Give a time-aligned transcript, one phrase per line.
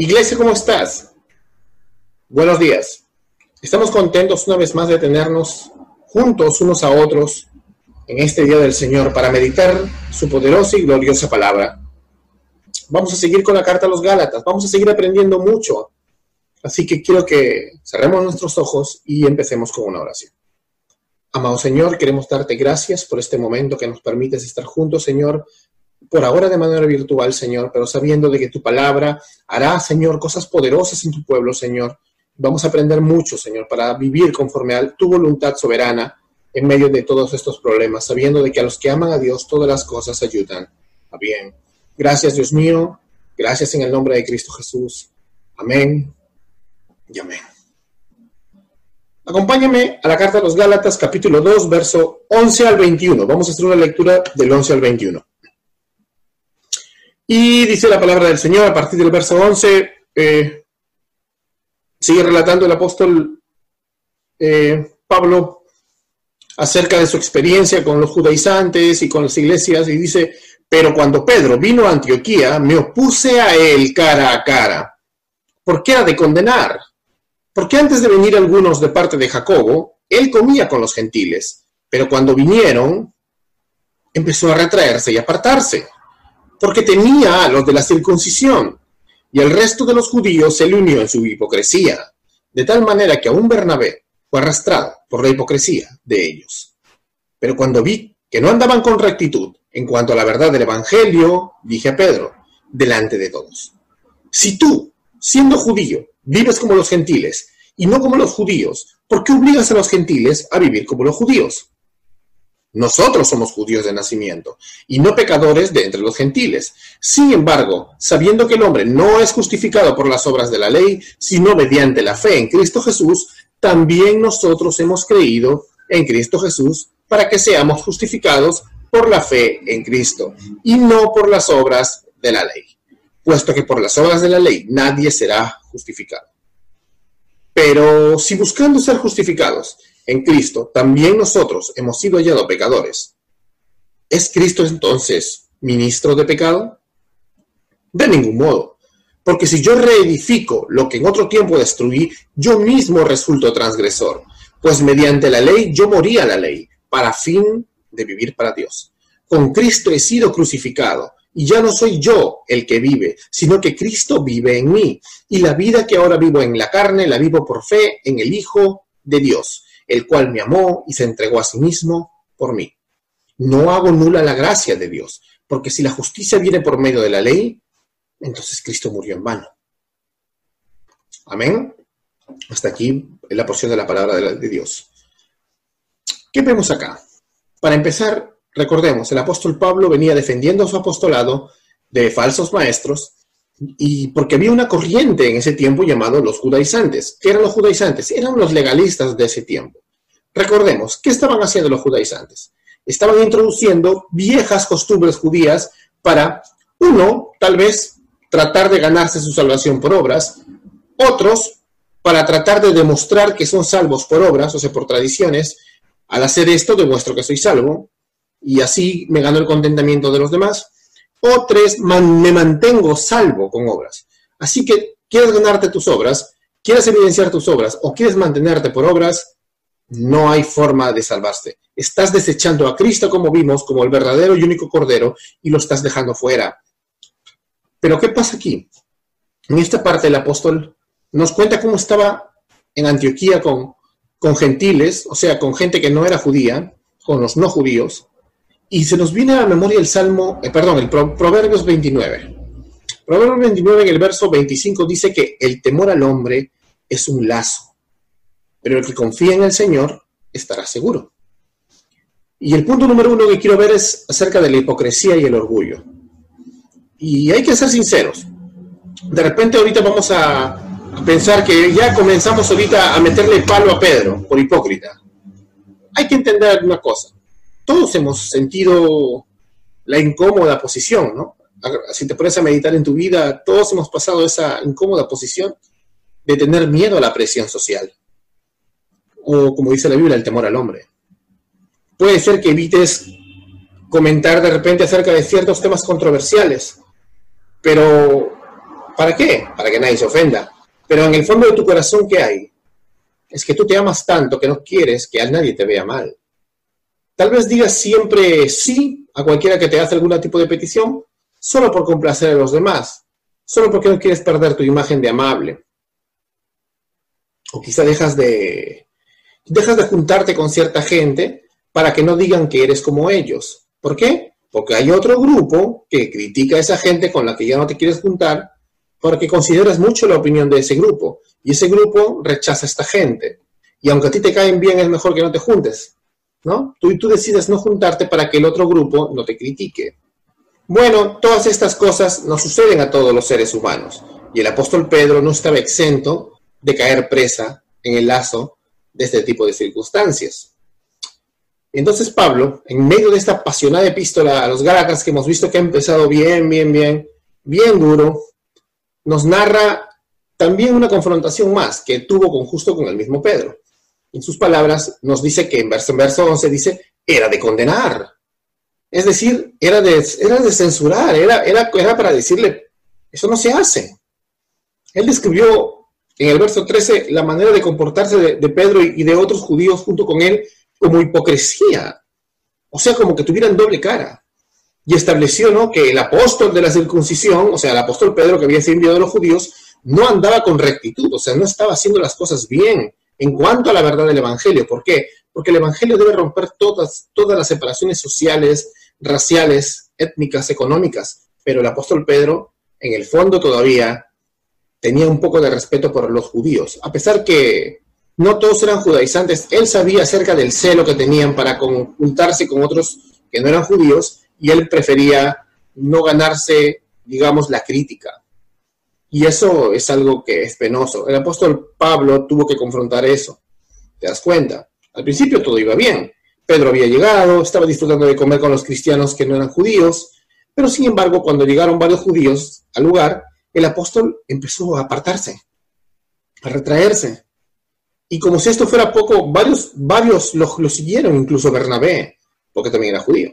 [0.00, 1.12] Iglesia, ¿cómo estás?
[2.26, 3.04] Buenos días.
[3.60, 5.70] Estamos contentos una vez más de tenernos
[6.06, 7.48] juntos unos a otros
[8.06, 9.78] en este día del Señor para meditar
[10.10, 11.82] su poderosa y gloriosa palabra.
[12.88, 15.90] Vamos a seguir con la carta a los Gálatas, vamos a seguir aprendiendo mucho.
[16.62, 20.32] Así que quiero que cerremos nuestros ojos y empecemos con una oración.
[21.32, 25.44] Amado Señor, queremos darte gracias por este momento que nos permites estar juntos, Señor,
[26.10, 30.44] por ahora de manera virtual, Señor, pero sabiendo de que tu palabra hará, Señor, cosas
[30.46, 31.98] poderosas en tu pueblo, Señor.
[32.36, 36.20] Vamos a aprender mucho, Señor, para vivir conforme a tu voluntad soberana
[36.52, 39.46] en medio de todos estos problemas, sabiendo de que a los que aman a Dios
[39.46, 40.68] todas las cosas ayudan
[41.12, 41.54] a bien.
[41.96, 42.98] Gracias, Dios mío.
[43.38, 45.10] Gracias en el nombre de Cristo Jesús.
[45.56, 46.12] Amén
[47.08, 47.40] y amén.
[49.24, 53.26] Acompáñame a la carta de los Gálatas, capítulo 2, verso 11 al 21.
[53.28, 55.24] Vamos a hacer una lectura del 11 al 21.
[57.32, 60.64] Y dice la palabra del Señor a partir del verso 11, eh,
[62.00, 63.40] sigue relatando el apóstol
[64.36, 65.62] eh, Pablo
[66.56, 70.34] acerca de su experiencia con los judaizantes y con las iglesias y dice,
[70.68, 74.98] pero cuando Pedro vino a Antioquía, me opuse a él cara a cara.
[75.62, 76.80] ¿Por qué ha de condenar?
[77.52, 82.08] Porque antes de venir algunos de parte de Jacobo, él comía con los gentiles, pero
[82.08, 83.14] cuando vinieron,
[84.12, 85.86] empezó a retraerse y apartarse,
[86.60, 88.78] porque temía a los de la circuncisión,
[89.32, 91.98] y el resto de los judíos se le unió en su hipocresía,
[92.52, 96.76] de tal manera que aún Bernabé fue arrastrado por la hipocresía de ellos.
[97.38, 101.52] Pero cuando vi que no andaban con rectitud en cuanto a la verdad del Evangelio,
[101.62, 102.34] dije a Pedro,
[102.70, 103.72] delante de todos,
[104.30, 109.32] si tú, siendo judío, vives como los gentiles y no como los judíos, ¿por qué
[109.32, 111.69] obligas a los gentiles a vivir como los judíos?
[112.72, 116.74] Nosotros somos judíos de nacimiento y no pecadores de entre los gentiles.
[117.00, 121.00] Sin embargo, sabiendo que el hombre no es justificado por las obras de la ley,
[121.18, 127.28] sino mediante la fe en Cristo Jesús, también nosotros hemos creído en Cristo Jesús para
[127.28, 132.44] que seamos justificados por la fe en Cristo y no por las obras de la
[132.44, 132.64] ley,
[133.24, 136.28] puesto que por las obras de la ley nadie será justificado.
[137.52, 143.16] Pero si buscando ser justificados en Cristo, también nosotros hemos sido hallados pecadores,
[144.08, 146.80] ¿es Cristo entonces ministro de pecado?
[147.92, 148.78] De ningún modo,
[149.22, 154.24] porque si yo reedifico lo que en otro tiempo destruí, yo mismo resulto transgresor,
[154.60, 158.92] pues mediante la ley yo morí a la ley, para fin de vivir para Dios.
[159.26, 163.76] Con Cristo he sido crucificado y ya no soy yo el que vive, sino que
[163.76, 165.00] Cristo vive en mí.
[165.28, 168.34] Y la vida que ahora vivo en la carne, la vivo por fe en el
[168.34, 172.72] Hijo de Dios, el cual me amó y se entregó a sí mismo por mí.
[173.38, 177.10] No hago nula la gracia de Dios, porque si la justicia viene por medio de
[177.10, 177.60] la ley,
[178.20, 179.48] entonces Cristo murió en vano.
[181.26, 181.74] Amén.
[182.48, 184.90] Hasta aquí la porción de la palabra de, Dios.
[186.32, 187.02] ¿Qué vemos acá?
[187.60, 191.50] Para empezar, Recordemos, el apóstol Pablo venía defendiendo su apostolado
[191.88, 193.14] de falsos maestros
[193.60, 197.18] y porque había una corriente en ese tiempo llamado los judaizantes.
[197.20, 198.10] ¿Qué eran los judaizantes?
[198.10, 199.80] Eran los legalistas de ese tiempo.
[200.34, 202.52] Recordemos, ¿qué estaban haciendo los judaizantes?
[202.86, 206.42] Estaban introduciendo viejas costumbres judías para,
[206.78, 207.96] uno, tal vez
[208.30, 210.40] tratar de ganarse su salvación por obras,
[210.96, 211.60] otros,
[212.00, 215.58] para tratar de demostrar que son salvos por obras, o sea, por tradiciones.
[216.08, 217.90] Al hacer esto, demuestro que soy salvo
[218.40, 220.70] y así me gano el contentamiento de los demás.
[221.20, 224.06] O tres, me mantengo salvo con obras.
[224.38, 229.36] Así que quieres ganarte tus obras, quieres evidenciar tus obras o quieres mantenerte por obras,
[229.88, 231.58] no hay forma de salvarte.
[231.74, 235.82] Estás desechando a Cristo como vimos, como el verdadero y único Cordero, y lo estás
[235.82, 236.58] dejando fuera.
[237.80, 238.68] Pero ¿qué pasa aquí?
[239.48, 240.76] En esta parte el apóstol
[241.12, 242.32] nos cuenta cómo estaba
[242.74, 243.74] en Antioquía con,
[244.18, 248.06] con gentiles, o sea, con gente que no era judía, con los no judíos,
[248.72, 252.36] y se nos viene a la memoria el Salmo, eh, perdón, el Proverbios 29.
[253.04, 256.52] Proverbios 29 en el verso 25 dice que el temor al hombre
[256.88, 257.74] es un lazo,
[258.62, 261.12] pero el que confía en el Señor estará seguro.
[262.38, 265.34] Y el punto número uno que quiero ver es acerca de la hipocresía y el
[265.34, 265.82] orgullo.
[266.96, 268.24] Y hay que ser sinceros.
[269.02, 270.66] De repente ahorita vamos a,
[271.04, 275.00] pensar que ya comenzamos ahorita a meterle palo a Pedro por hipócrita.
[275.94, 277.19] Hay que entender una cosa
[277.70, 279.26] todos hemos sentido
[279.84, 281.36] la incómoda posición, ¿no?
[281.92, 285.54] Si te pones a meditar en tu vida, todos hemos pasado esa incómoda posición
[286.24, 287.92] de tener miedo a la presión social.
[289.24, 290.86] O como dice la Biblia, el temor al hombre.
[291.96, 293.06] Puede ser que evites
[293.88, 296.80] comentar de repente acerca de ciertos temas controversiales,
[297.60, 298.40] pero
[298.96, 299.46] ¿Para qué?
[299.56, 300.52] Para que nadie se ofenda.
[300.86, 302.52] Pero en el fondo de tu corazón, ¿qué hay?
[303.28, 306.14] Es que tú te amas tanto que no quieres que a nadie te vea mal.
[307.20, 311.04] Tal vez digas siempre sí a cualquiera que te hace algún tipo de petición,
[311.38, 313.04] solo por complacer a los demás,
[313.44, 315.66] solo porque no quieres perder tu imagen de amable.
[317.52, 318.88] O quizá dejas de,
[319.44, 323.68] dejas de juntarte con cierta gente para que no digan que eres como ellos.
[323.82, 324.32] ¿Por qué?
[324.50, 327.76] Porque hay otro grupo que critica a esa gente con la que ya no te
[327.76, 328.50] quieres juntar
[328.98, 333.40] porque consideras mucho la opinión de ese grupo y ese grupo rechaza a esta gente.
[333.82, 335.96] Y aunque a ti te caen bien, es mejor que no te juntes,
[336.42, 339.96] Tú, tú decides no juntarte para que el otro grupo no te critique.
[340.66, 344.02] Bueno, todas estas cosas no suceden a todos los seres humanos
[344.32, 348.58] y el apóstol Pedro no estaba exento de caer presa en el lazo
[348.92, 350.54] de este tipo de circunstancias.
[351.72, 355.58] Entonces Pablo, en medio de esta apasionada epístola a los Gálatas que hemos visto que
[355.58, 357.08] ha empezado bien, bien, bien,
[357.44, 358.20] bien duro,
[359.04, 359.88] nos narra
[360.36, 363.58] también una confrontación más que tuvo con justo con el mismo Pedro.
[364.12, 368.10] En sus palabras nos dice que en verso, en verso 11 dice, era de condenar.
[368.90, 372.70] Es decir, era de, era de censurar, era, era, era para decirle,
[373.10, 373.96] eso no se hace.
[374.92, 375.86] Él describió
[376.18, 380.04] en el verso 13 la manera de comportarse de, Pedro y, de otros judíos junto
[380.04, 380.42] con él
[380.78, 382.02] como hipocresía,
[382.68, 384.24] o sea, como que tuvieran doble cara.
[384.84, 385.70] Y estableció ¿no?
[385.70, 388.96] que el apóstol de la circuncisión, o sea, el apóstol Pedro que había sido enviado
[388.96, 389.52] a los judíos,
[389.84, 393.72] no andaba con rectitud, o sea, no estaba haciendo las cosas bien en cuanto a
[393.74, 394.66] la verdad del Evangelio.
[394.66, 395.08] ¿Por qué?
[395.30, 401.28] Porque el Evangelio debe romper todas, todas las separaciones sociales, raciales, étnicas, económicas.
[401.44, 404.06] Pero el apóstol Pedro, en el fondo todavía,
[404.80, 406.80] tenía un poco de respeto por los judíos.
[406.82, 407.82] A pesar que
[408.16, 412.98] no todos eran judaizantes, él sabía acerca del celo que tenían para conjuntarse con otros
[413.30, 415.36] que no eran judíos y él prefería
[415.74, 418.19] no ganarse, digamos, la crítica.
[419.10, 421.08] Y eso es algo que es penoso.
[421.08, 423.40] El apóstol Pablo tuvo que confrontar eso.
[423.98, 424.68] ¿Te das cuenta?
[424.94, 426.12] Al principio todo iba bien.
[426.46, 430.12] Pedro había llegado, estaba disfrutando de comer con los cristianos que no eran judíos,
[430.54, 435.40] pero sin embargo, cuando llegaron varios judíos al lugar, el apóstol empezó a apartarse,
[436.42, 437.24] a retraerse.
[438.08, 442.16] Y como si esto fuera poco, varios, varios lo, siguieron, incluso Bernabé,
[442.52, 443.30] porque también era judío.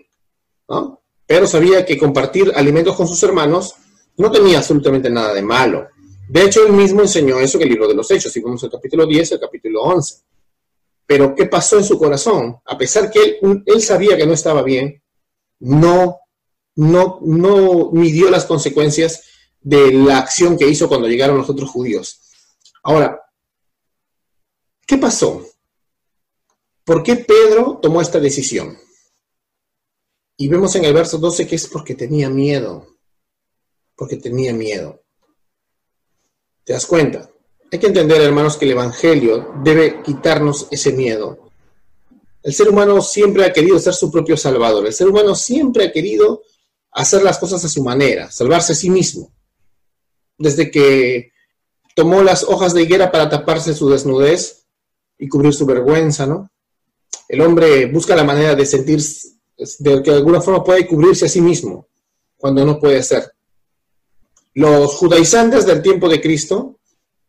[1.25, 3.73] Pero sabía que compartir alimentos con sus hermanos
[4.18, 5.88] no tenía absolutamente nada de malo.
[6.28, 8.72] De hecho, él mismo enseñó eso en el libro de los Hechos, si vemos el
[8.72, 10.24] capítulo 10 el capítulo 11.
[11.06, 12.58] Pero, ¿qué pasó en su corazón?
[12.66, 15.02] A pesar que él, él sabía que no estaba bien,
[15.60, 16.18] no,
[16.75, 19.24] no, no midió las consecuencias
[19.62, 22.19] de la acción que hizo cuando llegaron los otros judíos.
[22.84, 23.22] Ahora,
[24.86, 25.46] ¿qué pasó?
[26.84, 28.78] ¿Por qué Pedro tomó esta decisión?
[30.38, 32.96] Y vemos en el verso 12 que es porque tenía miedo,
[33.97, 35.03] porque tenía miedo.
[36.63, 37.29] ¿Te das cuenta?
[37.71, 41.49] Hay que entender, hermanos, que el Evangelio debe quitarnos ese miedo.
[42.44, 44.85] El ser humano siempre ha querido ser su propio salvador.
[44.85, 46.44] El ser humano siempre ha querido
[46.91, 49.33] hacer las cosas a su manera, salvarse a sí mismo
[50.38, 51.31] desde que
[51.95, 54.65] tomó las hojas de higuera para taparse su desnudez
[55.17, 56.51] y cubrir su vergüenza, ¿no?
[57.27, 59.01] El hombre busca la manera de sentir,
[59.79, 61.88] de que de alguna forma puede cubrirse a sí mismo,
[62.38, 63.31] cuando no puede ser.
[64.57, 66.80] Los judaizantes del tiempo de Cristo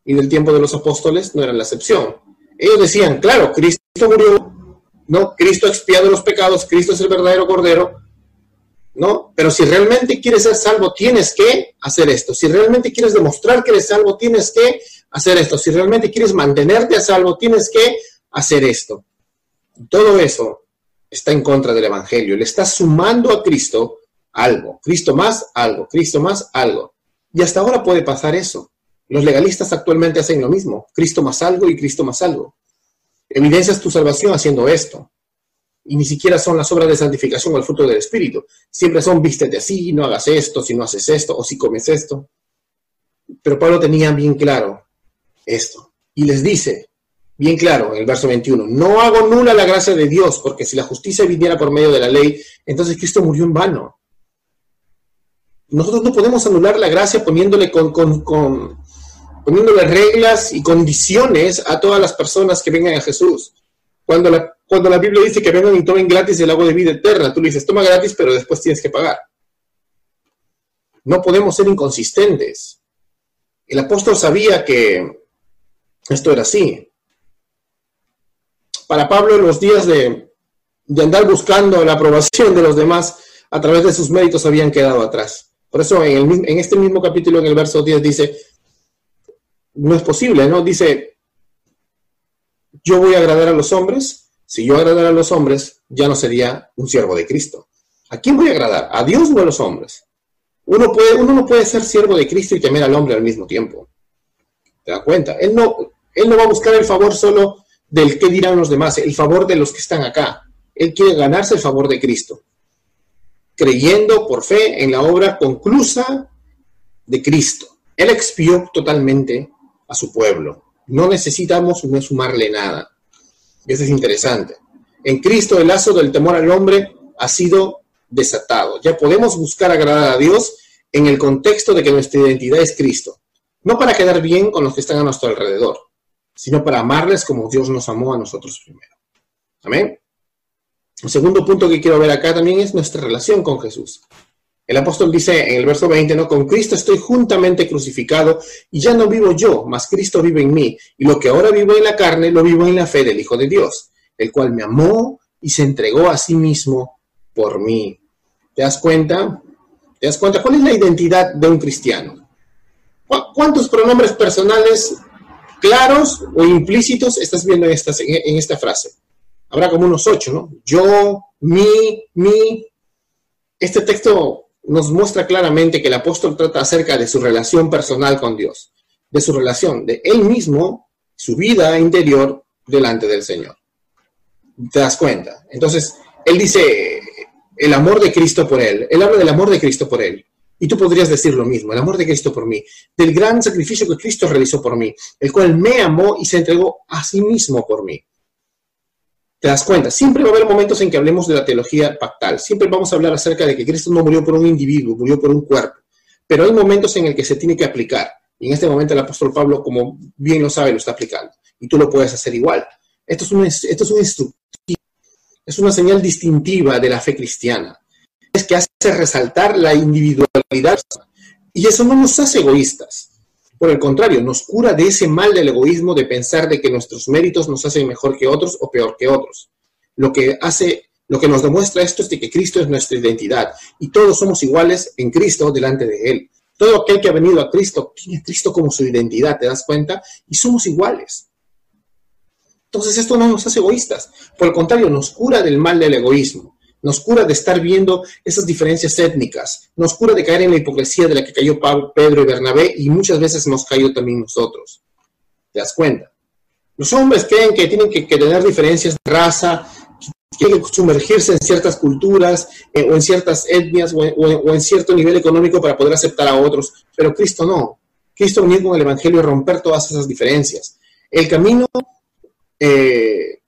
[0.03, 2.17] y del tiempo de los apóstoles no eran la excepción.
[2.57, 5.37] Ellos decían, claro, Cristo murió, ¿no?
[5.37, 7.99] Cristo ha expiado los pecados, Cristo es el verdadero Cordero,
[8.95, 9.35] ¿no?
[9.37, 12.33] Pero si realmente quieres ser salvo, tienes que hacer esto.
[12.33, 14.81] Si realmente quieres demostrar que eres salvo, tienes que
[15.11, 15.59] hacer esto.
[15.59, 17.99] Si realmente quieres mantenerte a salvo, tienes que
[18.31, 19.05] hacer esto.
[19.91, 20.63] Todo eso
[21.11, 22.39] está en contra del Evangelio.
[22.39, 23.99] Le está sumando a Cristo
[24.33, 24.81] algo.
[24.83, 25.87] Cristo más algo.
[25.87, 26.95] Cristo más algo.
[27.33, 28.73] Y hasta ahora puede pasar eso.
[29.09, 30.87] Los legalistas actualmente hacen lo mismo.
[30.93, 32.57] Cristo más algo y Cristo más algo.
[33.29, 35.11] Evidencias tu salvación haciendo esto
[35.89, 38.45] y ni siquiera son las obras de santificación o el fruto del Espíritu.
[38.71, 42.29] Siempre son vístete así, no hagas esto, si no haces esto, o si comes esto.
[43.43, 44.87] Pero Pablo tenía bien claro
[45.47, 45.95] esto.
[46.15, 46.91] Y les dice,
[47.39, 50.77] bien claro, en el verso 21, no hago nula la gracia de Dios, porque si
[50.77, 53.98] la justicia viniera por medio de la ley, entonces Cristo murió en vano.
[55.71, 58.79] Nosotros no podemos anular la gracia poniéndole, con, con,
[59.45, 63.53] poniéndole reglas y condiciones a todas las personas que vengan a Jesús.
[64.07, 66.93] Cuando la, cuando la Biblia dice que vengan y tomen gratis el agua de vida
[66.93, 69.19] eterna, tú le dices, toma gratis, pero después tienes que pagar.
[71.05, 72.81] No podemos ser inconsistentes.
[73.67, 75.27] El apóstol sabía que
[76.09, 76.91] esto era así.
[78.87, 80.33] Para Pablo, los días de,
[80.87, 83.19] de andar buscando la aprobación de los demás
[83.51, 85.48] a través de sus méritos habían quedado atrás.
[85.71, 88.37] Por eso en, en este mismo capítulo, en el verso 10, dice,
[89.75, 90.63] no es posible, ¿no?
[90.63, 91.19] Dice,
[92.85, 96.15] yo voy a agradar a los hombres, si yo agradara a los hombres, ya no
[96.15, 97.69] sería un siervo de Cristo.
[98.11, 98.89] ¿A quién voy a agradar?
[98.91, 100.05] ¿A Dios o a los hombres?
[100.65, 103.47] Uno, puede, uno no puede ser siervo de Cristo y temer al hombre al mismo
[103.47, 103.89] tiempo.
[104.85, 105.33] ¿Te das cuenta?
[105.35, 105.77] Él no,
[106.15, 109.47] él no va a buscar el favor solo del que dirán los demás, el favor
[109.47, 110.43] de los que están acá.
[110.75, 112.43] Él quiere ganarse el favor de Cristo,
[113.59, 116.31] creyendo por fe en la obra conclusa
[117.05, 117.67] de Cristo.
[117.97, 119.51] Él expió totalmente
[119.89, 120.73] a su pueblo.
[120.87, 122.89] No necesitamos no sumarle nada.
[123.67, 124.55] Y eso es interesante.
[125.03, 128.81] En Cristo el lazo del temor al hombre ha sido desatado.
[128.81, 130.57] Ya podemos buscar agradar a Dios
[130.93, 133.19] en el contexto de que nuestra identidad es Cristo.
[133.65, 135.77] No para quedar bien con los que están a nuestro alrededor,
[136.33, 138.95] sino para amarles como Dios nos amó a nosotros primero.
[139.65, 139.99] Amén.
[141.03, 144.03] El segundo punto que quiero ver acá también es nuestra relación con Jesús.
[144.67, 146.29] El apóstol dice en el verso 20, ¿no?
[146.29, 148.39] Con Cristo estoy juntamente crucificado
[148.71, 150.77] y ya no vivo yo, mas Cristo vive en mí.
[150.99, 153.37] Y lo que ahora vivo en la carne, lo vivo en la fe del Hijo
[153.37, 156.99] de Dios, el cual me amó y se entregó a sí mismo
[157.33, 157.99] por mí.
[158.55, 159.41] ¿Te das cuenta?
[159.99, 160.43] ¿Te das cuenta?
[160.43, 162.29] ¿Cuál es la identidad de un cristiano?
[163.07, 164.97] ¿Cuántos pronombres personales
[165.61, 168.91] claros o implícitos estás viendo en esta, en esta frase?
[169.51, 170.53] Habrá como unos ocho, ¿no?
[170.65, 172.67] Yo, mi, mi.
[173.59, 178.37] Este texto nos muestra claramente que el apóstol trata acerca de su relación personal con
[178.37, 178.73] Dios,
[179.11, 183.57] de su relación, de él mismo, su vida interior delante del Señor.
[184.71, 185.47] ¿Te das cuenta?
[185.51, 187.01] Entonces, él dice
[187.57, 190.25] el amor de Cristo por él, él habla del amor de Cristo por él.
[190.61, 192.63] Y tú podrías decir lo mismo, el amor de Cristo por mí,
[192.97, 196.81] del gran sacrificio que Cristo realizó por mí, el cual me amó y se entregó
[196.89, 198.01] a sí mismo por mí.
[199.41, 199.91] ¿Te das cuenta?
[199.91, 202.41] Siempre va a haber momentos en que hablemos de la teología pactal.
[202.41, 205.31] Siempre vamos a hablar acerca de que Cristo no murió por un individuo, murió por
[205.31, 205.77] un cuerpo.
[206.27, 208.11] Pero hay momentos en el que se tiene que aplicar.
[208.39, 211.33] Y en este momento el apóstol Pablo, como bien lo sabe, lo está aplicando.
[211.61, 212.67] Y tú lo puedes hacer igual.
[213.07, 214.83] Esto es un, esto es un instructivo.
[215.47, 217.79] Es una señal distintiva de la fe cristiana.
[218.33, 220.81] Es que hace resaltar la individualidad.
[221.53, 223.18] Y eso no nos hace egoístas.
[223.59, 227.09] Por el contrario, nos cura de ese mal del egoísmo de pensar de que nuestros
[227.09, 229.51] méritos nos hacen mejor que otros o peor que otros.
[229.97, 233.91] Lo que hace, lo que nos demuestra esto es que Cristo es nuestra identidad y
[233.91, 236.31] todos somos iguales en Cristo delante de Él.
[236.57, 239.65] Todo aquel que ha venido a Cristo tiene a Cristo como su identidad, ¿te das
[239.67, 240.03] cuenta?
[240.29, 241.29] Y somos iguales.
[242.67, 246.58] Entonces esto no nos hace egoístas, por el contrario, nos cura del mal del egoísmo
[246.83, 251.09] nos cura de estar viendo esas diferencias étnicas, nos cura de caer en la hipocresía
[251.09, 251.59] de la que cayó
[251.95, 254.81] Pedro y Bernabé y muchas veces hemos caído también nosotros.
[255.53, 256.11] ¿Te das cuenta?
[256.77, 259.69] Los hombres creen que tienen que, tener diferencias de raza,
[260.01, 264.95] que tienen que sumergirse en ciertas culturas eh, o en ciertas etnias o en, cierto
[264.95, 267.81] nivel económico para poder aceptar a otros, pero Cristo no.
[268.15, 270.79] Cristo vino con el Evangelio a romper todas esas diferencias.
[271.11, 271.67] El camino,
[272.61, 273.41] eh,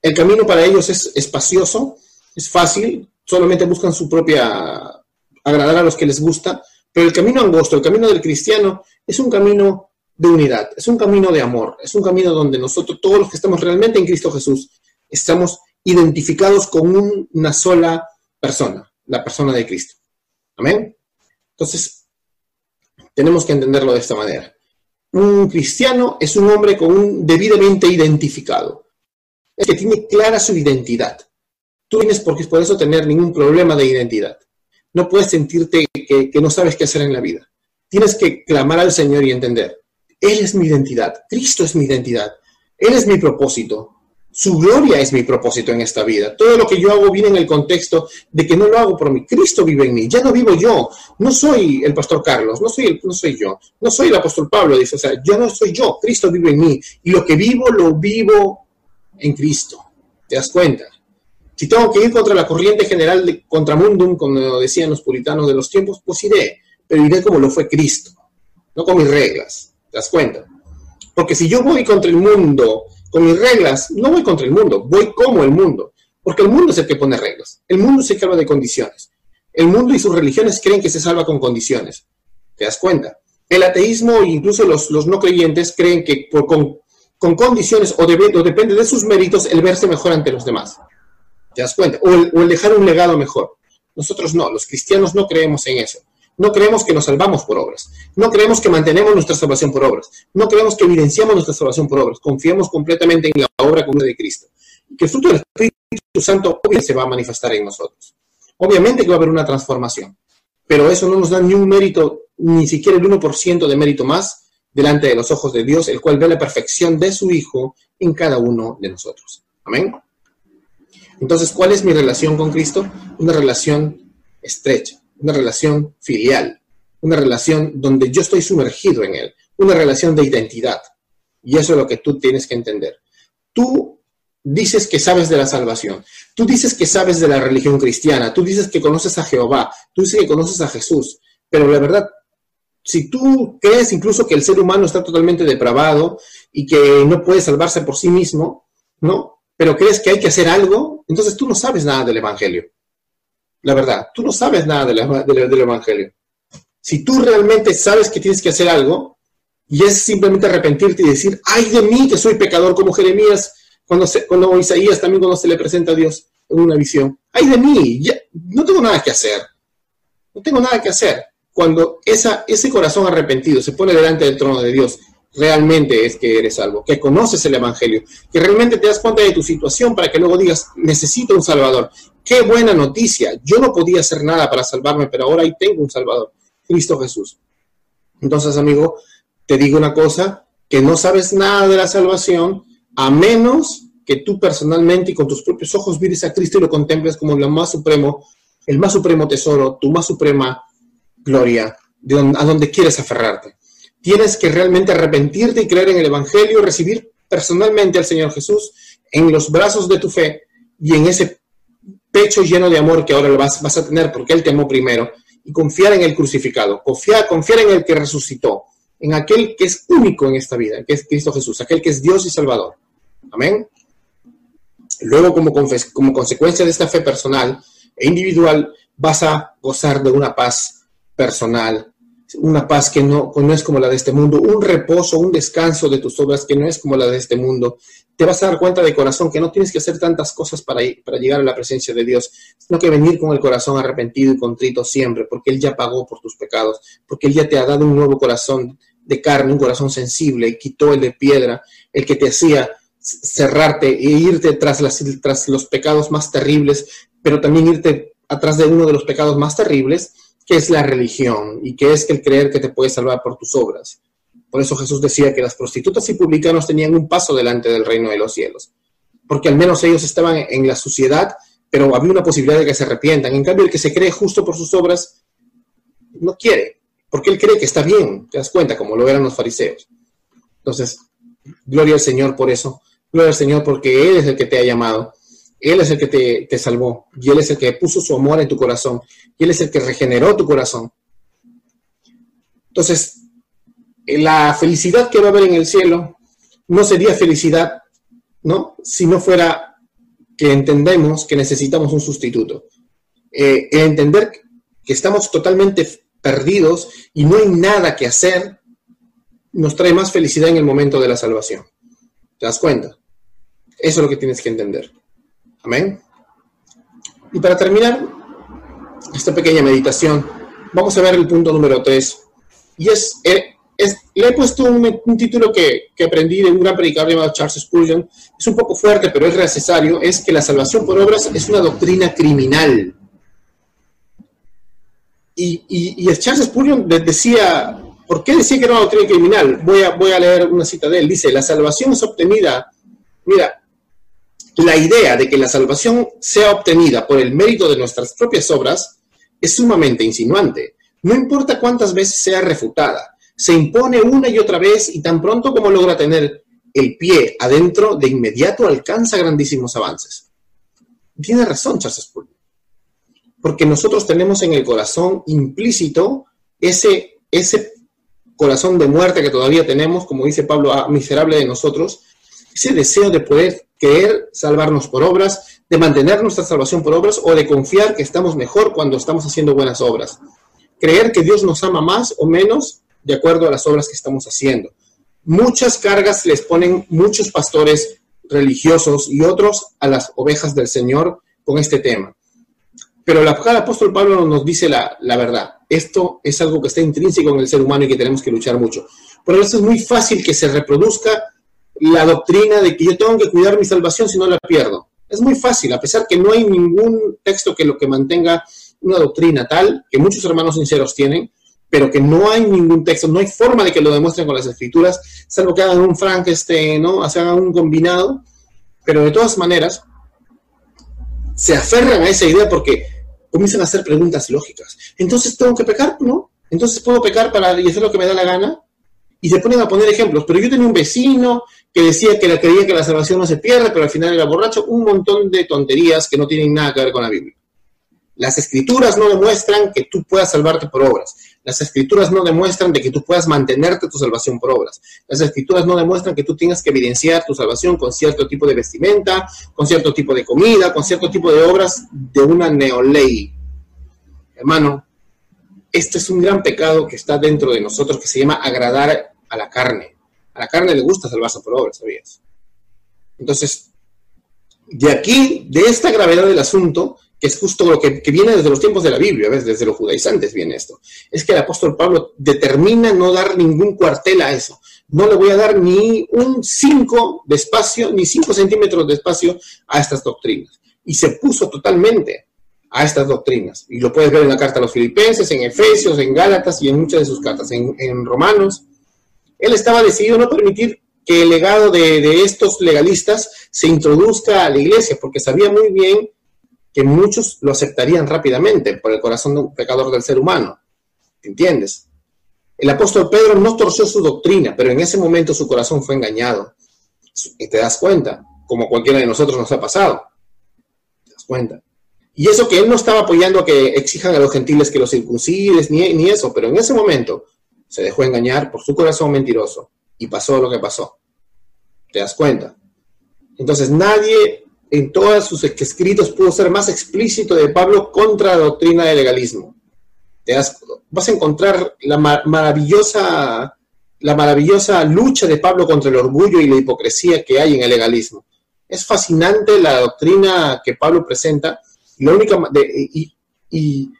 [0.00, 1.98] el camino para ellos es espacioso,
[2.34, 5.02] es fácil, solamente buscan su propia,
[5.44, 6.62] agradar a los que les gusta,
[6.92, 10.96] pero el camino angosto, el camino del cristiano, es un camino de unidad, es un
[10.96, 14.30] camino de amor, es un camino donde nosotros, todos los que estamos realmente en Cristo
[14.30, 14.70] Jesús,
[15.08, 18.06] estamos identificados con una sola
[18.38, 19.94] persona, la persona de Cristo.
[20.56, 20.96] Amén.
[21.50, 22.06] Entonces,
[23.14, 24.52] tenemos que entenderlo de esta manera.
[25.12, 28.86] Un cristiano es un hombre con un debidamente identificado,
[29.56, 31.18] es que tiene clara su identidad.
[31.92, 34.38] Tú tienes por, por eso tener ningún problema de identidad.
[34.94, 37.46] No puedes sentirte que, no sabes qué hacer en la vida.
[37.86, 39.78] Tienes que clamar al Señor y entender.
[40.18, 41.12] Él es mi identidad.
[41.28, 42.32] Cristo es mi identidad.
[42.78, 43.90] Él es mi propósito.
[44.30, 46.34] Su gloria es mi propósito en esta vida.
[46.34, 49.10] Todo lo que yo hago viene en el contexto de que no lo hago por
[49.10, 49.26] mí.
[49.26, 50.08] Cristo vive en mí.
[50.08, 50.88] Ya no vivo yo.
[51.18, 52.58] No soy el pastor Carlos.
[52.62, 53.60] No soy, no soy yo.
[53.82, 54.78] No soy el apóstol Pablo.
[54.78, 55.98] Dice, o sea, yo no soy yo.
[56.00, 56.80] Cristo vive en mí.
[57.02, 58.66] Y lo que vivo, lo vivo
[59.18, 59.78] en Cristo.
[60.26, 60.84] ¿Te das cuenta?
[61.54, 65.54] Si tengo que ir contra la corriente general de contramundum, como decían los puritanos de
[65.54, 68.10] los tiempos, pues iré, pero iré como lo fue Cristo,
[68.74, 70.44] no con mis reglas, ¿te das cuenta?
[71.14, 74.84] Porque si yo voy contra el mundo con mis reglas, no voy contra el mundo,
[74.84, 75.92] voy como el mundo,
[76.22, 79.10] porque el mundo es el que pone reglas, el mundo se habla de condiciones,
[79.52, 82.06] el mundo y sus religiones creen que se salva con condiciones,
[82.56, 83.18] ¿te das cuenta?
[83.48, 86.78] El ateísmo e incluso los, no creyentes creen que con,
[87.36, 90.78] condiciones o, o depende de sus méritos el verse mejor ante los demás.
[91.54, 91.98] ¿Te das cuenta?
[92.02, 93.56] O el, dejar un legado mejor.
[93.94, 96.00] Nosotros no, los cristianos no creemos en eso.
[96.38, 97.90] No creemos que nos salvamos por obras.
[98.16, 100.10] No creemos que mantenemos nuestra salvación por obras.
[100.32, 102.18] No creemos que evidenciamos nuestra salvación por obras.
[102.20, 104.46] Confiamos completamente en la obra común de Cristo.
[104.96, 108.14] Que el fruto del Espíritu Santo obviamente se va a manifestar en nosotros.
[108.56, 110.16] Obviamente que va a haber una transformación.
[110.66, 114.42] pero eso no nos da ni un mérito, ni siquiera el 1% de mérito más
[114.72, 118.14] delante de los ojos de Dios, el cual ve la perfección de su Hijo en
[118.14, 119.44] cada uno de nosotros.
[119.64, 119.94] Amén.
[121.22, 122.90] Entonces, ¿cuál es mi relación con Cristo?
[123.20, 124.12] Una relación
[124.42, 126.60] estrecha, una relación filial,
[127.00, 130.82] una relación donde yo estoy sumergido en Él, una relación de identidad.
[131.40, 132.96] Y eso es lo que tú tienes que entender.
[133.52, 134.00] Tú
[134.42, 138.42] dices que sabes de la salvación, tú dices que sabes de la religión cristiana, tú
[138.42, 142.10] dices que conoces a Jehová, tú dices que conoces a Jesús, pero la verdad,
[142.82, 146.18] si tú crees incluso que el ser humano está totalmente depravado
[146.50, 148.66] y que no puede salvarse por sí mismo,
[149.00, 149.41] ¿no?
[149.56, 152.64] Pero crees que hay que hacer algo, entonces tú no sabes nada del Evangelio.
[153.62, 154.98] La verdad, tú no sabes nada del,
[155.60, 156.12] Evangelio.
[156.80, 159.18] Si tú realmente sabes que tienes que hacer algo,
[159.68, 163.54] y es simplemente arrepentirte y decir, ay de mí que soy pecador, como Jeremías,
[163.86, 167.46] cuando, se, cuando Isaías también cuando se le presenta a Dios en una visión, ay
[167.46, 169.42] de mí, ya, no tengo nada que hacer,
[170.34, 171.24] no tengo nada que hacer.
[171.52, 174.98] Cuando esa, ese corazón arrepentido se pone delante del trono de Dios,
[175.34, 179.32] realmente es que eres salvo, que conoces el Evangelio, que realmente te das cuenta de
[179.32, 181.90] tu situación para que luego digas, necesito un Salvador.
[182.24, 185.90] Qué buena noticia, yo no podía hacer nada para salvarme, pero ahora ahí tengo un
[185.90, 186.32] Salvador,
[186.66, 187.38] Cristo Jesús.
[188.20, 188.96] Entonces, amigo,
[189.46, 192.64] te digo una cosa, que no sabes nada de la salvación,
[192.96, 196.68] a menos que tú personalmente y con tus propios ojos mires a Cristo y lo
[196.68, 198.26] contemples como lo más supremo,
[198.66, 200.62] el más supremo tesoro, tu más suprema
[201.16, 201.76] gloria,
[202.36, 203.56] a donde quieres aferrarte.
[204.02, 208.72] Tienes que realmente arrepentirte y creer en el Evangelio, recibir personalmente al Señor Jesús
[209.10, 210.42] en los brazos de tu fe
[210.80, 211.40] y en ese
[212.10, 215.10] pecho lleno de amor que ahora lo vas, a tener porque Él te amó primero
[215.44, 218.64] y confiar en el crucificado, confiar, confiar en el que resucitó,
[218.98, 222.02] en aquel que es único en esta vida, que es Cristo Jesús, aquel que es
[222.02, 222.74] Dios y Salvador.
[223.30, 223.66] Amén.
[225.00, 227.62] Luego, como, como consecuencia de esta fe personal
[227.96, 230.84] e individual, vas a gozar de una paz
[231.16, 231.91] personal,
[232.34, 235.88] una paz que no, no es como la de este mundo, un reposo, un descanso
[235.88, 237.78] de tus obras que no es como la de este mundo.
[238.16, 240.80] Te vas a dar cuenta de corazón que no tienes que hacer tantas cosas para,
[241.04, 244.38] para llegar a la presencia de Dios, sino que venir con el corazón arrepentido y
[244.38, 247.84] contrito siempre, porque Él ya pagó por tus pecados, porque Él ya te ha dado
[247.84, 252.16] un nuevo corazón de carne, un corazón sensible, y quitó el de piedra, el que
[252.16, 252.70] te hacía
[253.02, 258.64] cerrarte e irte tras, las, tras los pecados más terribles, pero también irte atrás de
[258.64, 260.14] uno de los pecados más terribles,
[260.46, 263.54] que es la religión y que es el creer que te puedes salvar por tus
[263.54, 264.00] obras.
[264.50, 268.10] Por eso Jesús decía que las prostitutas y publicanos tenían un paso delante del reino
[268.10, 268.72] de los cielos,
[269.26, 271.34] porque al menos ellos estaban en la suciedad,
[271.70, 273.34] pero había una posibilidad de que se arrepientan.
[273.34, 275.22] En cambio, el que se cree justo por sus obras
[276.20, 279.34] no quiere, porque él cree que está bien, te das cuenta, como lo eran los
[279.34, 279.88] fariseos.
[280.58, 280.98] Entonces,
[281.66, 284.64] gloria al Señor por eso, gloria al Señor porque Él es el que te ha
[284.64, 285.12] llamado,
[285.62, 288.48] Él es el que te, salvó, y Él es el que puso su amor en
[288.48, 289.00] tu corazón,
[289.38, 290.90] y Él es el que regeneró tu corazón.
[292.66, 293.28] Entonces,
[294.06, 296.18] la felicidad que va a haber en el cielo
[296.66, 297.80] no sería felicidad,
[298.42, 298.74] ¿no?
[298.82, 299.76] Si no fuera
[300.36, 302.64] que entendemos que necesitamos un sustituto.
[303.30, 304.32] Eh, entender
[304.82, 305.88] que estamos totalmente
[306.20, 308.60] perdidos y no hay nada que hacer,
[309.52, 311.64] nos trae más felicidad en el momento de la salvación.
[312.36, 312.98] ¿Te das cuenta?
[313.78, 314.90] Eso es lo que tienes que entender.
[315.62, 316.00] Amén.
[317.32, 318.06] Y para terminar
[319.14, 320.26] esta pequeña meditación,
[320.72, 322.18] vamos a ver el punto número 3.
[322.78, 326.76] Y es, eh, es, le he puesto un, título que, que, aprendí de un gran
[326.76, 328.08] predicador llamado Charles Spurgeon.
[328.38, 330.00] Es un poco fuerte, pero es necesario.
[330.00, 332.94] Es que la salvación por obras es una doctrina criminal.
[335.34, 339.60] Y, y, Charles Spurgeon decía, ¿por qué decía que era una doctrina criminal?
[339.64, 341.08] Voy a, voy a leer una cita de él.
[341.08, 342.70] Dice, la salvación es obtenida,
[343.24, 343.61] mira,
[344.56, 348.98] la idea de que la salvación sea obtenida por el mérito de nuestras propias obras
[349.40, 350.76] es sumamente insinuante.
[351.02, 355.52] No importa cuántas veces sea refutada, se impone una y otra vez y tan pronto
[355.52, 360.30] como logra tener el pie adentro, de inmediato alcanza grandísimos avances.
[361.20, 362.42] Tiene razón Charles Spurgeon
[363.42, 366.26] porque nosotros tenemos en el corazón implícito
[366.60, 367.72] ese, ese
[368.36, 372.04] corazón de muerte que todavía tenemos, como dice Pablo, ah, miserable de nosotros,
[372.54, 377.34] ese deseo de poder querer salvarnos por obras, de mantener nuestra salvación por obras o
[377.34, 380.20] de confiar que estamos mejor cuando estamos haciendo buenas obras.
[380.80, 384.24] Creer que Dios nos ama más o menos de acuerdo a las obras que estamos
[384.26, 384.70] haciendo.
[385.24, 391.58] Muchas cargas les ponen muchos pastores religiosos y otros a las ovejas del Señor con
[391.58, 392.14] este tema.
[393.04, 395.54] Pero el apóstol Pablo nos dice la, verdad.
[395.68, 398.60] Esto es algo que está intrínseco en el ser humano y que tenemos que luchar
[398.60, 398.86] mucho.
[399.24, 401.31] Por eso es muy fácil que se reproduzca
[401.80, 404.88] la doctrina de que yo tengo que cuidar mi salvación si no la pierdo.
[405.08, 408.44] Es muy fácil, a pesar que no hay ningún texto que lo que mantenga
[408.80, 411.30] una doctrina tal que muchos hermanos sinceros tienen,
[411.68, 414.46] pero que no hay ningún texto, no hay forma de que lo demuestren con las
[414.46, 417.02] escrituras, salvo que hagan un Frankenstein, ¿no?
[417.02, 418.22] hagan un combinado,
[418.84, 419.82] pero de todas maneras
[421.34, 422.86] se aferran a esa idea porque
[423.30, 424.76] comienzan a hacer preguntas lógicas.
[424.98, 426.30] Entonces tengo que pecar, ¿no?
[426.50, 428.60] Entonces puedo pecar para y hacer lo que me da la gana.
[429.22, 430.24] Y se ponen a poner ejemplos.
[430.26, 433.70] Pero yo tenía un vecino que decía que creía que la salvación no se pierde,
[433.70, 434.64] pero al final era borracho.
[434.66, 437.34] Un montón de tonterías que no tienen nada que ver con la Biblia.
[438.16, 441.16] Las escrituras no demuestran que tú puedas salvarte por obras.
[441.44, 444.80] Las escrituras no demuestran de que tú puedas mantenerte tu salvación por obras.
[445.08, 448.54] Las escrituras no demuestran que tú tengas que evidenciar tu salvación con cierto tipo de
[448.54, 453.34] vestimenta, con cierto tipo de comida, con cierto tipo de obras de una neoley.
[454.36, 454.86] Hermano,
[455.72, 459.36] este es un gran pecado que está dentro de nosotros que se llama agradar a
[459.36, 459.91] la carne.
[460.34, 462.20] A la carne le gusta salvarse por obras, ¿sabías?
[463.18, 463.70] Entonces,
[464.66, 468.58] de aquí, de esta gravedad del asunto, que es justo lo que, viene desde los
[468.58, 469.44] tiempos de la Biblia, ¿ves?
[469.44, 474.22] desde los judaizantes viene esto, es que el apóstol Pablo determina no dar ningún cuartel
[474.22, 474.60] a eso.
[474.88, 479.38] No le voy a dar ni un 5 de espacio, ni 5 centímetros de espacio
[479.68, 480.60] a estas doctrinas.
[480.84, 482.26] Y se puso totalmente
[482.72, 483.66] a estas doctrinas.
[483.68, 486.68] Y lo puedes ver en la carta a los filipenses, en Efesios, en Gálatas y
[486.68, 488.64] en muchas de sus cartas, en, Romanos.
[489.42, 494.50] Él estaba decidido no permitir que el legado de, de estos legalistas se introduzca a
[494.50, 496.08] la iglesia, porque sabía muy bien
[496.72, 500.60] que muchos lo aceptarían rápidamente por el corazón de un pecador del ser humano.
[501.24, 501.88] ¿Entiendes?
[502.56, 506.54] El apóstol Pedro no torció su doctrina, pero en ese momento su corazón fue engañado.
[507.36, 510.02] Y te das cuenta, como cualquiera de nosotros nos ha pasado.
[511.04, 511.60] Te das cuenta.
[512.14, 514.90] Y eso que él no estaba apoyando a que exijan a los gentiles que los
[514.90, 517.24] circuncides, ni, ni eso, pero en ese momento
[517.72, 520.98] se dejó engañar por su corazón mentiroso y pasó lo que pasó.
[521.90, 522.54] ¿Te das cuenta?
[523.38, 528.84] Entonces nadie en todos sus escritos pudo ser más explícito de Pablo contra la doctrina
[528.84, 529.56] del legalismo.
[530.22, 533.56] Te vas a encontrar la maravillosa,
[534.00, 537.70] la maravillosa lucha de Pablo contra el orgullo y la hipocresía que hay en el
[537.70, 538.26] legalismo.
[538.68, 541.58] Es fascinante la doctrina que Pablo presenta
[543.50, 543.90] y,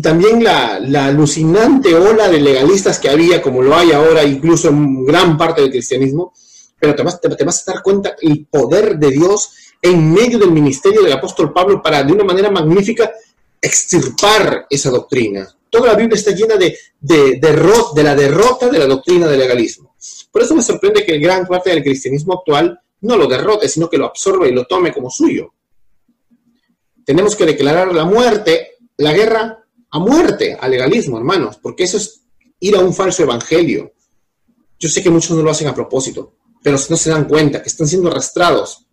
[0.00, 0.76] también la,
[1.06, 5.70] alucinante ola de legalistas que había, como lo hay ahora, incluso en gran parte del
[5.70, 6.32] cristianismo,
[6.80, 9.50] pero te vas, te vas a dar cuenta el poder de Dios
[9.82, 13.12] en medio del ministerio del apóstol Pablo para de una manera magnífica
[13.60, 15.46] extirpar esa doctrina.
[15.68, 19.94] Toda la Biblia está llena de, de, de la derrota de la doctrina del legalismo.
[20.30, 23.98] Por eso me sorprende que gran parte del cristianismo actual no lo derrote, sino que
[23.98, 25.52] lo absorbe y lo tome como suyo.
[27.04, 29.61] Tenemos que declarar la muerte, la guerra
[29.92, 32.22] a muerte al legalismo, hermanos, porque eso es
[32.60, 33.92] ir a un falso evangelio.
[34.78, 37.68] Yo sé que muchos no lo hacen a propósito, pero no se dan cuenta que
[37.68, 38.86] están siendo arrastrados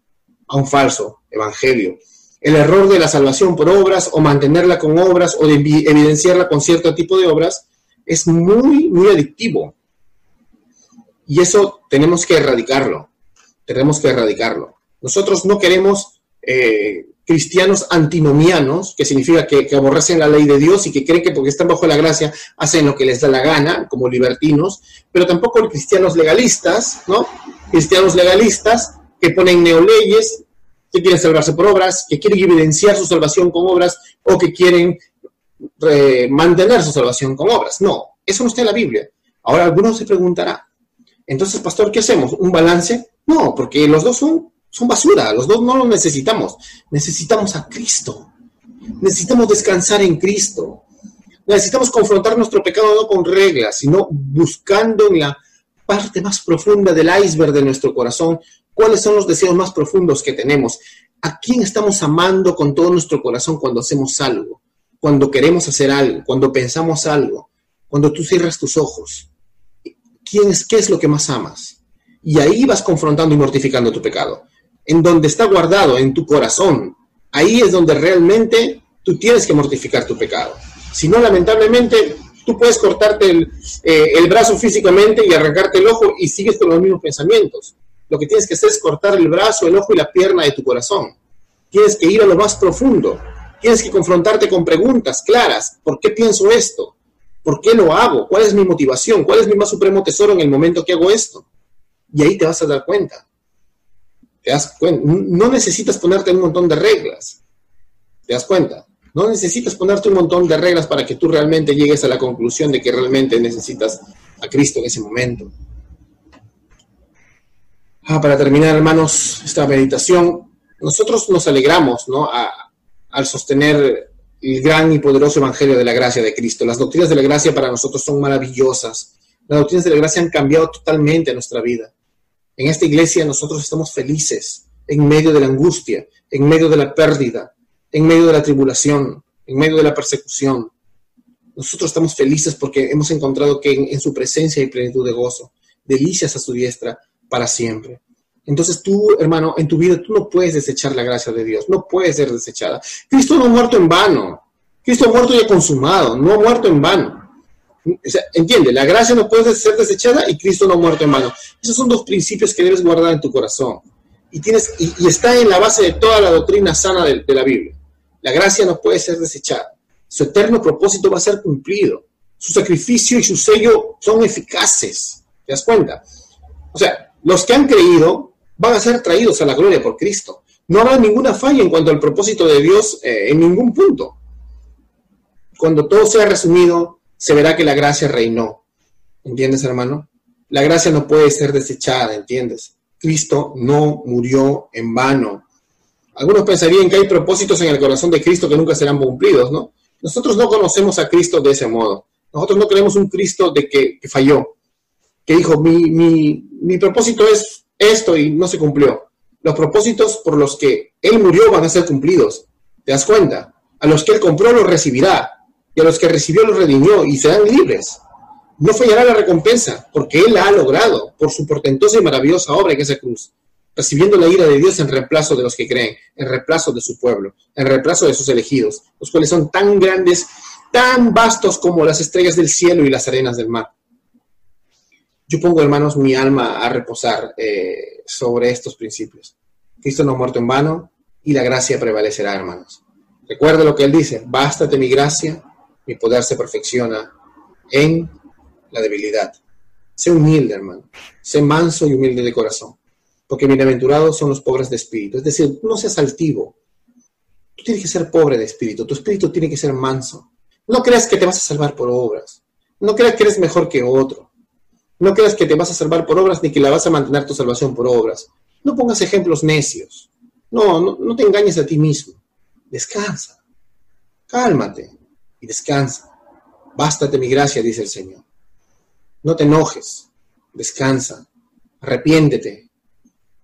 [0.48, 1.98] a un falso evangelio.
[2.42, 6.62] El error de la salvación por obras o mantenerla con obras o de evidenciarla con
[6.62, 7.68] cierto tipo de obras
[8.06, 9.76] es muy, muy adictivo.
[11.28, 13.10] Y eso tenemos que erradicarlo.
[13.66, 14.76] Tenemos que erradicarlo.
[15.02, 20.92] Nosotros no queremos eh, cristianos antinomianos, que significa que, aborrecen la ley de Dios y
[20.92, 23.88] que creen que porque están bajo la gracia hacen lo que les da la gana,
[23.88, 27.28] como libertinos, pero tampoco cristianos legalistas, ¿no?
[27.70, 30.44] Cristianos legalistas que ponen neoleyes,
[30.92, 34.98] que quieren salvarse por obras, que quieren evidenciar su salvación con obras o que quieren
[35.88, 37.80] eh, mantener su salvación con obras.
[37.80, 39.08] No, eso no está en la Biblia.
[39.44, 40.68] Ahora algunos se preguntará,
[41.28, 42.34] entonces, pastor, ¿qué hacemos?
[42.34, 43.12] ¿Un balance?
[43.28, 46.56] No, porque los dos son, son basura, los dos no los necesitamos.
[46.92, 48.32] Necesitamos a Cristo.
[49.02, 50.84] Necesitamos descansar en Cristo.
[51.46, 55.38] Necesitamos confrontar nuestro pecado no con reglas, sino buscando en la
[55.86, 58.40] parte más profunda del iceberg de nuestro corazón
[58.80, 60.80] cuáles son los deseos más profundos que tenemos,
[61.22, 64.62] a quién estamos amando con todo nuestro corazón cuando hacemos algo,
[65.02, 67.50] cuando queremos hacer algo, cuando pensamos algo,
[67.90, 69.32] cuando tú cierras tus ojos.
[70.24, 71.84] ¿Quién es, ¿Qué es lo que más amas?
[72.24, 74.44] Y ahí vas confrontando y mortificando tu pecado.
[74.90, 76.96] En donde está guardado, en tu corazón,
[77.32, 80.56] ahí es donde realmente tú tienes que mortificar tu pecado.
[80.92, 83.52] Si no, lamentablemente, tú puedes cortarte el,
[83.84, 87.76] eh, el brazo físicamente y arrancarte el ojo y sigues con los mismos pensamientos
[88.10, 90.52] lo que tienes que hacer es cortar el brazo, el ojo y la pierna de
[90.52, 91.16] tu corazón.
[91.70, 93.20] Tienes que ir a lo más profundo.
[93.62, 95.80] Tienes que confrontarte con preguntas claras.
[95.84, 96.96] ¿Por qué pienso esto?
[97.44, 98.28] ¿Por qué lo hago?
[98.28, 99.24] ¿Cuál es mi motivación?
[99.24, 101.46] ¿Cuál es mi más supremo tesoro en el momento que hago esto?
[102.12, 103.28] Y ahí te vas a dar cuenta.
[104.42, 105.04] ¿Te das cuenta?
[105.06, 107.42] No necesitas ponerte un montón de reglas.
[108.26, 108.86] ¿Te das cuenta?
[109.14, 112.72] No necesitas ponerte un montón de reglas para que tú realmente llegues a la conclusión
[112.72, 114.00] de que realmente necesitas
[114.42, 115.52] a Cristo en ese momento.
[118.04, 122.30] Ah, para terminar, hermanos, esta meditación, nosotros nos alegramos ¿no?
[123.10, 126.66] al sostener el gran y poderoso evangelio de la gracia de Cristo.
[126.66, 129.16] Las doctrinas de la gracia para nosotros son maravillosas.
[129.48, 131.94] Las doctrinas de la gracia han cambiado totalmente nuestra vida.
[132.60, 136.94] En esta iglesia nosotros estamos felices en medio de la angustia, en medio de la
[136.94, 137.56] pérdida,
[137.90, 140.70] en medio de la tribulación, en medio de la persecución.
[141.56, 145.54] Nosotros estamos felices porque hemos encontrado que en, su presencia hay plenitud de gozo,
[145.86, 148.02] delicias a su diestra para siempre.
[148.46, 151.88] Entonces tú, hermano, en tu vida tú no puedes desechar la gracia de Dios, no
[151.90, 152.82] puede ser desechada.
[153.10, 154.42] Cristo no ha muerto en vano,
[154.84, 157.19] Cristo ha muerto ya consumado, no ha muerto en vano.
[158.34, 161.34] Entiende, la gracia no puede ser desechada y Cristo no muerto en vano.
[161.62, 163.80] Esos son dos principios que debes guardar en tu corazón.
[164.32, 167.44] Y, tienes, y, está en la base de toda la doctrina sana de, de la
[167.44, 167.76] Biblia.
[168.22, 169.74] La gracia no puede ser desechada.
[170.08, 172.06] Su eterno propósito va a ser cumplido.
[172.38, 175.24] Su sacrificio y su sello son eficaces.
[175.46, 176.04] ¿Te das cuenta?
[176.74, 180.44] O sea, los que han creído van a ser traídos a la gloria por Cristo.
[180.68, 184.18] No habrá ninguna falla en cuanto al propósito de Dios eh, en ningún punto.
[185.58, 188.64] Cuando todo sea resumido, se verá que la gracia reinó.
[189.26, 190.08] ¿Entiendes, hermano?
[190.48, 192.76] La gracia no puede ser desechada, ¿entiendes?
[192.98, 195.44] Cristo no murió en vano.
[196.16, 199.74] Algunos pensarían que hay propósitos en el corazón de Cristo que nunca serán cumplidos, ¿no?
[200.02, 202.06] Nosotros no conocemos a Cristo de ese modo.
[202.34, 204.56] Nosotros no creemos un Cristo de que, falló,
[205.26, 205.90] que dijo, mi,
[206.62, 209.10] mi propósito es esto y no se cumplió.
[209.42, 212.46] Los propósitos por los que Él murió van a ser cumplidos.
[212.86, 213.54] ¿Te das cuenta?
[213.78, 215.39] A los que Él compró los recibirá,
[215.74, 218.00] y a los que recibió los redimió y serán libres.
[218.58, 222.74] No fallará la recompensa, porque Él la ha logrado por su portentosa y maravillosa obra
[222.74, 223.32] en esa cruz
[223.80, 227.00] recibiendo la ira de Dios en reemplazo de los que creen, en reemplazo de su
[227.00, 230.28] pueblo, en reemplazo de sus elegidos, los cuales son tan grandes,
[230.70, 233.70] tan vastos como las estrellas del cielo y las arenas del mar.
[235.26, 239.38] Yo pongo, hermanos, mi alma a reposar eh, sobre estos principios.
[239.82, 240.92] Cristo no muerto en vano
[241.24, 242.84] y la gracia prevalecerá, hermanos.
[243.30, 245.42] Recuerda lo que Él dice, bástate mi gracia,
[245.90, 247.12] mi poder se perfecciona
[247.72, 248.08] en
[248.70, 249.34] la debilidad.
[249.96, 250.84] Sé humilde, hermano.
[251.20, 252.80] Sé manso y humilde de corazón
[253.30, 255.20] porque bienaventurados son los pobres de espíritu.
[255.20, 256.56] Es decir, no seas altivo.
[257.56, 258.88] Tú tienes que ser pobre de espíritu.
[258.88, 260.32] Tu espíritu tiene que ser manso.
[260.68, 262.42] No creas que te vas a salvar por obras.
[262.80, 264.32] No creas que eres mejor que otro.
[264.98, 267.28] No creas que te vas a salvar por obras ni que la vas a mantener
[267.28, 268.28] tu salvación por obras.
[268.64, 270.10] No pongas ejemplos necios.
[270.50, 272.16] No, no, no te engañes a ti mismo.
[272.66, 273.44] Descansa.
[274.26, 274.99] Cálmate
[275.40, 276.12] y descansa.
[276.76, 278.24] Bástate mi gracia, dice el Señor.
[279.24, 280.10] No te enojes.
[280.54, 281.28] Descansa.
[281.82, 282.70] Arrepiéntete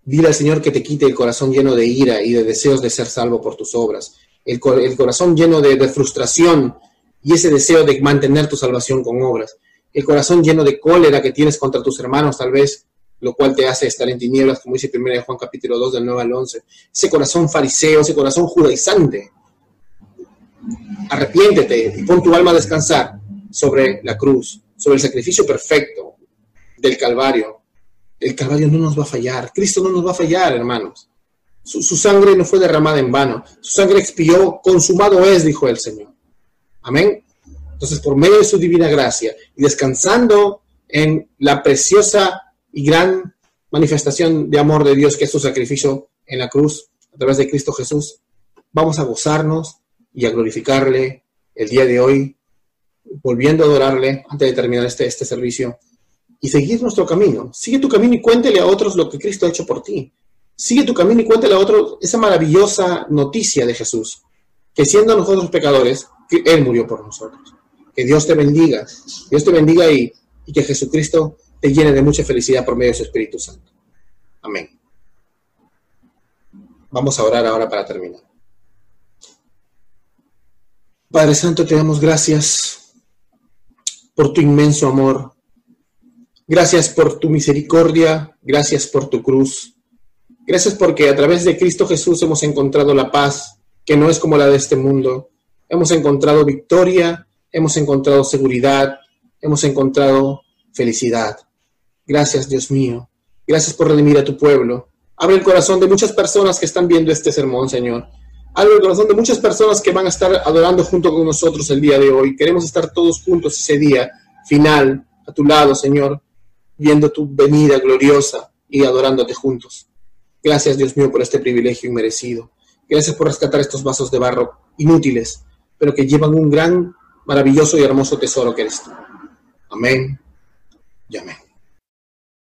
[0.05, 2.91] Dile al Señor que te quite el corazón lleno de ira y de deseos de
[2.91, 6.77] ser salvo por tus obras, el, corazón lleno de, frustración
[7.23, 9.57] y ese deseo de mantener tu salvación con obras,
[9.91, 12.85] el corazón lleno de cólera que tienes contra tus hermanos tal vez,
[13.21, 16.21] lo cual te hace estar en tinieblas, como dice 1 Juan capítulo 2 del 9
[16.21, 19.31] al 11, ese corazón fariseo, ese corazón judaizante.
[21.09, 23.19] Arrepiéntete y pon tu alma a descansar
[23.51, 26.15] sobre la cruz, sobre el sacrificio perfecto
[26.77, 27.61] del Calvario,
[28.19, 29.51] el Calvario no nos va a fallar.
[29.53, 31.09] Cristo no nos va a fallar, hermanos.
[31.63, 33.43] Su, sangre no fue derramada en vano.
[33.59, 36.13] Su sangre expió, consumado es, dijo el Señor.
[36.83, 37.23] Amén.
[37.73, 43.35] Entonces, por medio de su divina gracia y descansando en la preciosa y gran
[43.71, 47.49] manifestación de amor de Dios que es su sacrificio en la cruz a través de
[47.49, 48.21] Cristo Jesús,
[48.71, 49.77] vamos a gozarnos
[50.15, 51.23] y a glorificarle
[51.53, 52.35] el día de hoy,
[53.21, 55.77] volviendo a adorarle antes de terminar este, este servicio
[56.39, 57.51] y seguir nuestro camino.
[57.53, 60.11] Sigue tu camino y cuéntele a otros lo que Cristo ha hecho por ti.
[60.55, 64.21] Sigue tu camino y cuéntele a otros esa maravillosa noticia de Jesús,
[64.73, 66.07] que siendo nosotros pecadores,
[66.45, 67.53] Él murió por nosotros.
[67.93, 68.85] Que Dios te bendiga,
[69.29, 70.11] Dios te bendiga y,
[70.45, 73.71] y que Jesucristo te llene de mucha felicidad por medio de su Espíritu Santo.
[74.41, 74.79] Amén.
[76.91, 78.21] Vamos a orar ahora para terminar.
[81.15, 82.91] Padre Santo, te damos gracias
[84.15, 85.31] por tu inmenso amor,
[86.45, 89.77] Gracias por tu misericordia, gracias por tu cruz.
[90.45, 94.35] Gracias porque a través de Cristo Jesús hemos encontrado la paz, que no es como
[94.35, 95.29] la de este mundo.
[95.69, 98.99] Hemos encontrado victoria, hemos encontrado seguridad,
[99.39, 100.41] hemos encontrado
[100.73, 101.37] felicidad.
[102.05, 103.09] Gracias, Dios mío.
[103.47, 104.89] Gracias por redimir a tu pueblo.
[105.15, 108.05] Abre el corazón de muchas personas que están viendo este sermón, Señor.
[108.55, 111.81] Abre el corazón de muchas personas que van a estar adorando junto con nosotros el
[111.81, 112.35] día de hoy.
[112.35, 114.09] Queremos estar todos juntos ese día
[114.47, 116.21] final a tu lado, Señor
[116.77, 119.87] viendo tu venida gloriosa y adorándote juntos.
[120.43, 122.51] Gracias, Dios mío, por este privilegio inmerecido.
[122.87, 125.43] Gracias por rescatar estos vasos de barro inútiles,
[125.77, 128.91] pero que llevan un gran, maravilloso y hermoso tesoro que eres tú.
[129.69, 130.19] Amén
[131.09, 131.44] y amén.